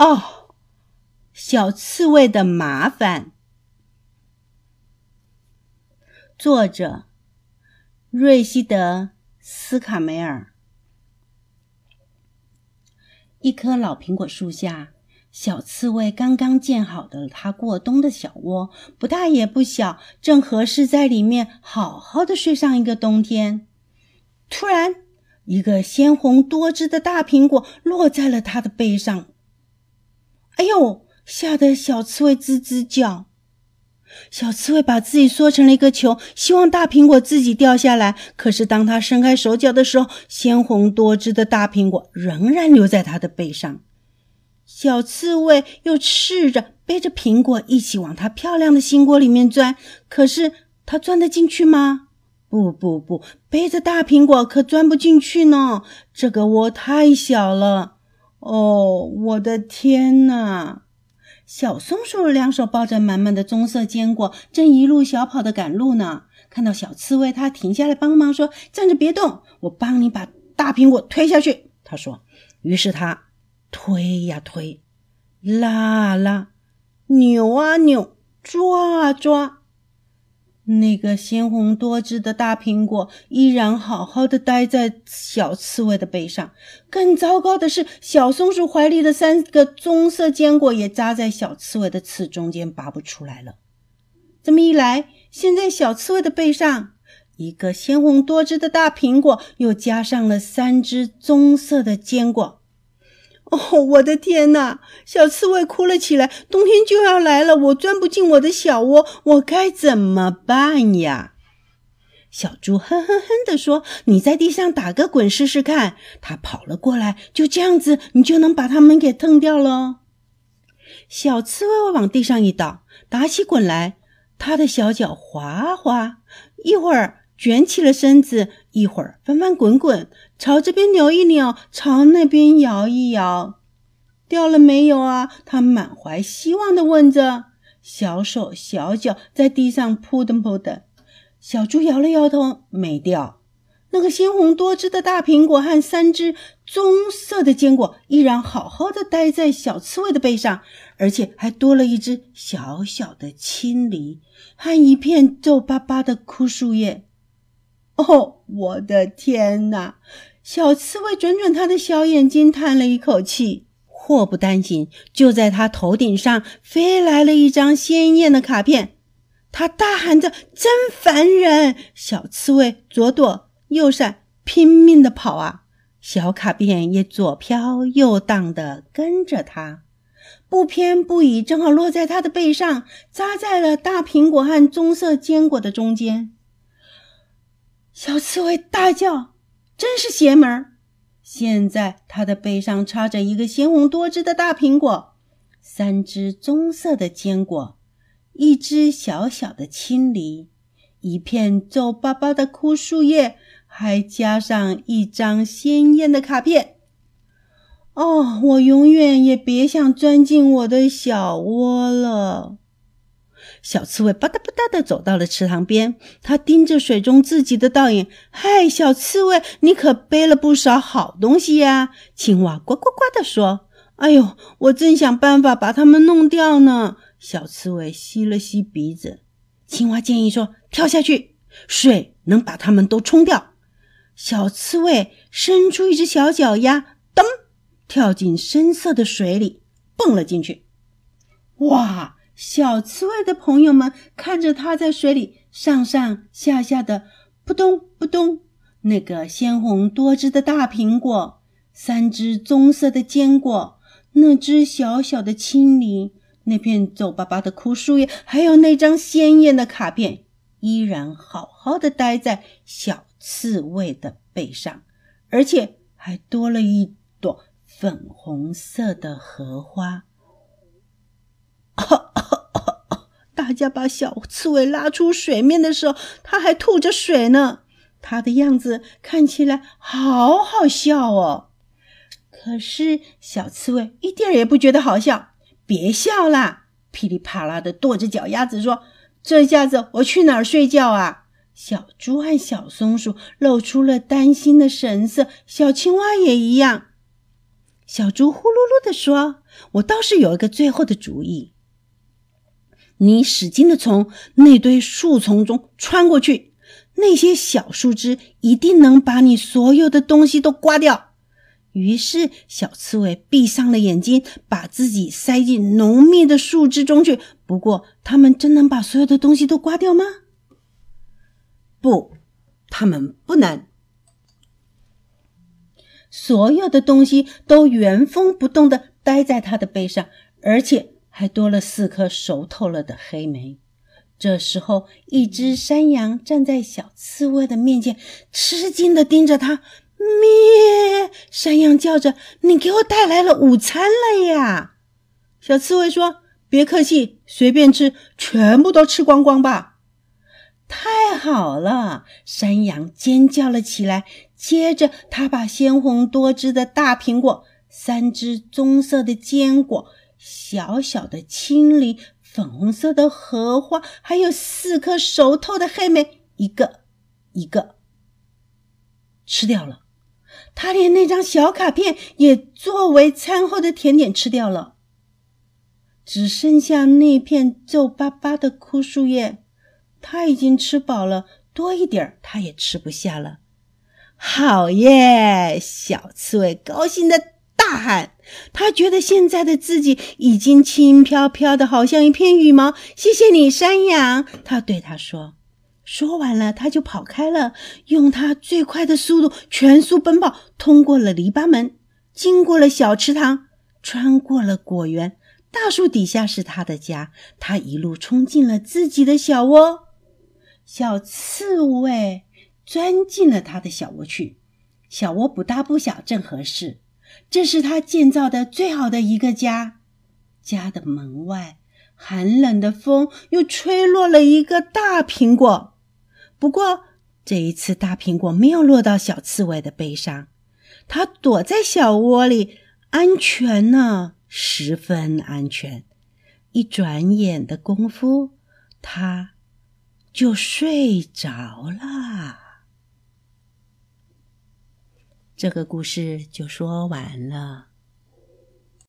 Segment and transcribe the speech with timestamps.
[0.00, 0.54] 哦，
[1.34, 3.32] 小刺猬的麻烦。
[6.38, 7.04] 作者：
[8.08, 8.76] 瑞西德·
[9.40, 10.54] 斯卡梅尔。
[13.40, 14.94] 一棵老苹果树下，
[15.30, 23.66] 小刺猬刚刚建好的它过冬的小窝，不大也不小，正合适在里面好好的睡上一个冬天。
[24.48, 24.94] 突然，
[25.44, 29.26] 一个鲜红多汁的大苹果落在了它的背上。
[30.60, 31.06] 哎呦！
[31.24, 33.24] 吓得小刺猬吱吱叫。
[34.30, 38.14] 小刺猬把自己缩成了一个球，希望大苹果自己掉下来。
[38.36, 43.80] 可是当它伸开手脚的时候，鲜红多汁的大苹果仍然留在它的背上。
[44.66, 49.76] 小刺猬又试着背着苹果一起往它漂亮的新锅里面钻，
[50.10, 50.52] 可是
[50.84, 52.08] 它钻得进去吗？
[52.50, 55.80] 不不不，背着大苹果可钻不进去呢。
[56.12, 57.99] 这个窝太小了。
[58.40, 60.82] 哦，我的天哪！
[61.46, 66.24] 小松鼠两手抱着满满的棕色坚果，正一路小跑的赶路呢。
[66.50, 72.22] 看到小刺猬，它停下来帮忙说：“站着别动，我帮你把大苹果推下去。”他说。
[72.62, 73.22] 于是他
[73.70, 74.82] 推呀推，
[75.40, 76.48] 拉啊拉，
[77.06, 79.59] 扭啊扭，抓啊抓。
[80.78, 86.52] 那个鲜红多汁的大苹果依然好好的待在小刺猬的背上。
[86.88, 93.56] 更糟糕的是，小松鼠怀里的三个棕色坚果也扎在小刺猬的刺中间，拔不出来了。
[94.42, 96.92] 这么一来，现在小刺猬的背上，
[97.36, 102.59] 一个鲜红多汁的大苹果又加上了三只棕色的坚果。
[103.50, 104.80] 哦，我的天哪！
[105.04, 106.30] 小刺猬哭了起来。
[106.48, 111.34] 冬天就要来了，我钻不进我的小窝，我该怎么办呀？
[112.30, 119.96] 小猪哼哼哼地说：“你在地上打个滚试试看。”它跑了过来，就这样子，你就能把它们给蹬掉了。
[121.08, 123.96] 小刺猬往地上一倒，打起滚来，
[124.38, 126.18] 它的小脚滑滑，
[126.62, 127.24] 一会儿。
[127.40, 133.60] 卷起了身子，一会儿翻翻滚滚，朝这边扭一扭，朝那边摇一摇，
[134.28, 135.32] 掉了没有啊？
[135.46, 137.46] 他满怀希望地问着。
[137.80, 140.82] 小手小脚在地上扑腾扑腾。
[141.40, 143.40] 小猪摇了摇头，没掉。
[143.92, 146.34] 那个鲜红多汁的大苹果和三只
[146.66, 150.60] 棕色的坚果依然好好的待在小刺猬的背上，
[150.98, 154.20] 而且还多了一只小小的青梨
[154.56, 157.06] 和一片皱巴巴的枯树叶。
[158.00, 159.96] 哦，我的天哪！
[160.42, 163.66] 小刺猬转转它的小眼睛，叹了一口气。
[163.86, 168.96] 祸不单行，就在它头顶上飞来了一张鲜艳的卡片。
[169.52, 175.62] 他大喊着：“真烦人！”小刺猬左躲右闪，拼命的跑啊。
[176.00, 179.82] 小卡片也左飘右荡的跟着他，
[180.48, 186.32] 不偏不倚，正好落在他的背上，扎在了大苹果和棕色坚果的中间。
[188.02, 189.34] 小刺猬大叫
[189.76, 190.64] ：“真是邪门！”
[191.22, 195.12] 现在它的背上插着一个鲜红多汁的大苹果，
[195.60, 197.76] 三只棕色的坚果，
[198.32, 200.48] 一只小小的青梨，
[201.00, 206.76] 一片皱巴巴的枯树叶，还加上一张鲜艳的卡片。
[207.92, 212.56] 哦，我永远也别想钻进我的小窝了。
[213.62, 218.06] 小刺猬吧嗒吧嗒地走到了池塘边，它盯着水中自己的倒影。
[218.30, 221.90] 嗨，小刺猬，你可背了不少好东西呀！
[222.14, 229.20] 青蛙呱呱呱地说：“哎呦，我正想办法把它们弄掉呢。”小刺猬吸了吸鼻子。
[229.66, 231.36] 青蛙建议说：“跳下去，
[231.68, 233.52] 水能把它们都冲掉。”
[234.16, 237.22] 小刺猬伸出一只小脚丫，噔，
[237.86, 239.62] 跳进深色的水里，
[239.96, 240.66] 蹦了进去。
[241.58, 242.16] 哇！
[242.40, 247.04] 小刺猬的朋友们看着它在水里上上下下的
[247.44, 248.40] 扑通扑通，
[248.80, 251.42] 那个鲜红多汁的大苹果，
[251.74, 253.78] 三只棕色的坚果，
[254.12, 256.14] 那只小小的青梨，
[256.44, 260.24] 那片皱巴巴的枯树叶，还有那张鲜艳的卡片，
[260.60, 264.82] 依然好好的待在小刺猬的背上，
[265.28, 270.04] 而且还多了一朵粉红色的荷花。
[273.50, 277.62] 大家把小刺猬拉出水面的时候，它还吐着水呢。
[278.00, 281.48] 它的样子看起来好好笑哦。
[282.30, 285.30] 可是小刺猬一点也不觉得好笑。
[285.66, 286.66] 别笑啦！
[286.92, 288.84] 噼里啪啦的跺着脚丫子说
[289.20, 296.84] ：“这下子我去哪儿睡觉啊？”小猪和小松鼠露出了担心的神色，小青蛙也一样。
[297.84, 299.42] 小猪呼噜噜地说
[299.74, 301.54] ：“我倒是有一个最后的主意。
[303.02, 306.52] 你使劲的从那堆树丛中穿过去，
[306.96, 311.08] 那些小树枝一定能把你所有的东西都刮掉。”
[311.72, 317.20] 于是，小刺猬闭上了眼睛，把自己塞进浓密的树枝中去。
[317.46, 320.04] 不过，它们真能把所有的东西都刮掉吗？
[321.80, 322.12] 不，
[322.68, 323.64] 它们不能。
[326.10, 330.08] 所有的东西都原封不动的待在它的背上，
[330.42, 333.58] 而且还多了四颗熟透了的黑莓。
[334.18, 337.94] 这时候，一只山羊站在小刺猬的面前，
[338.32, 339.60] 吃惊的盯着它。
[339.98, 341.10] 咩！
[341.30, 344.76] 山羊叫着：“你给我带来了午餐了呀！”
[345.42, 349.76] 小刺猬说：“别客气，随便吃，全部都吃光光吧。”
[350.66, 352.06] 太好了！
[352.24, 354.06] 山羊尖叫了起来。
[354.34, 359.86] 接着，他把鲜红多汁的大苹果、三只棕色的坚果、
[360.22, 366.80] 小小的青梨、粉红色的荷花，还有四颗熟透的黑莓，一个
[367.32, 367.76] 一个
[369.24, 369.80] 吃掉了。
[370.54, 374.74] 他连那张小卡片也作为餐后的甜点吃掉了，
[376.04, 379.42] 只剩下那片皱巴巴的枯树叶。
[380.02, 381.24] 他已经吃饱了，
[381.54, 383.38] 多一点他也吃不下了。
[384.16, 385.58] 好耶！
[385.58, 387.29] 小刺猬高兴的
[387.60, 388.14] 大喊
[388.54, 395.34] ：“他觉得现在的自己已经轻飘飘的，好像一片羽毛。”谢谢你，山羊，他对他说。
[395.84, 397.52] 说完了，他就跑开了，
[397.86, 401.76] 用他最快的速度全速奔跑，通过了篱笆门，
[402.14, 403.46] 经过了小池塘，
[403.82, 405.16] 穿过了果园。
[405.50, 409.80] 大树底下是他的家，他一路冲进了自己的小窝。
[410.64, 412.22] 小刺猬
[412.64, 414.38] 钻进了他的小窝去，
[414.88, 416.78] 小窝不大不小，正合适。
[417.28, 419.80] 这是他建造的最好的一个家。
[420.42, 421.58] 家的门外，
[421.94, 425.74] 寒冷的风又吹落了一个大苹果。
[426.38, 426.84] 不过
[427.24, 430.28] 这一次，大苹果没有落到小刺猬的背上，
[430.88, 432.58] 它躲在小窝里，
[432.90, 435.84] 安全呢，十分安全。
[436.52, 438.30] 一转眼的功夫，
[438.82, 439.32] 它
[440.12, 442.49] 就睡着了。
[445.40, 447.69] 这个故事就说完了。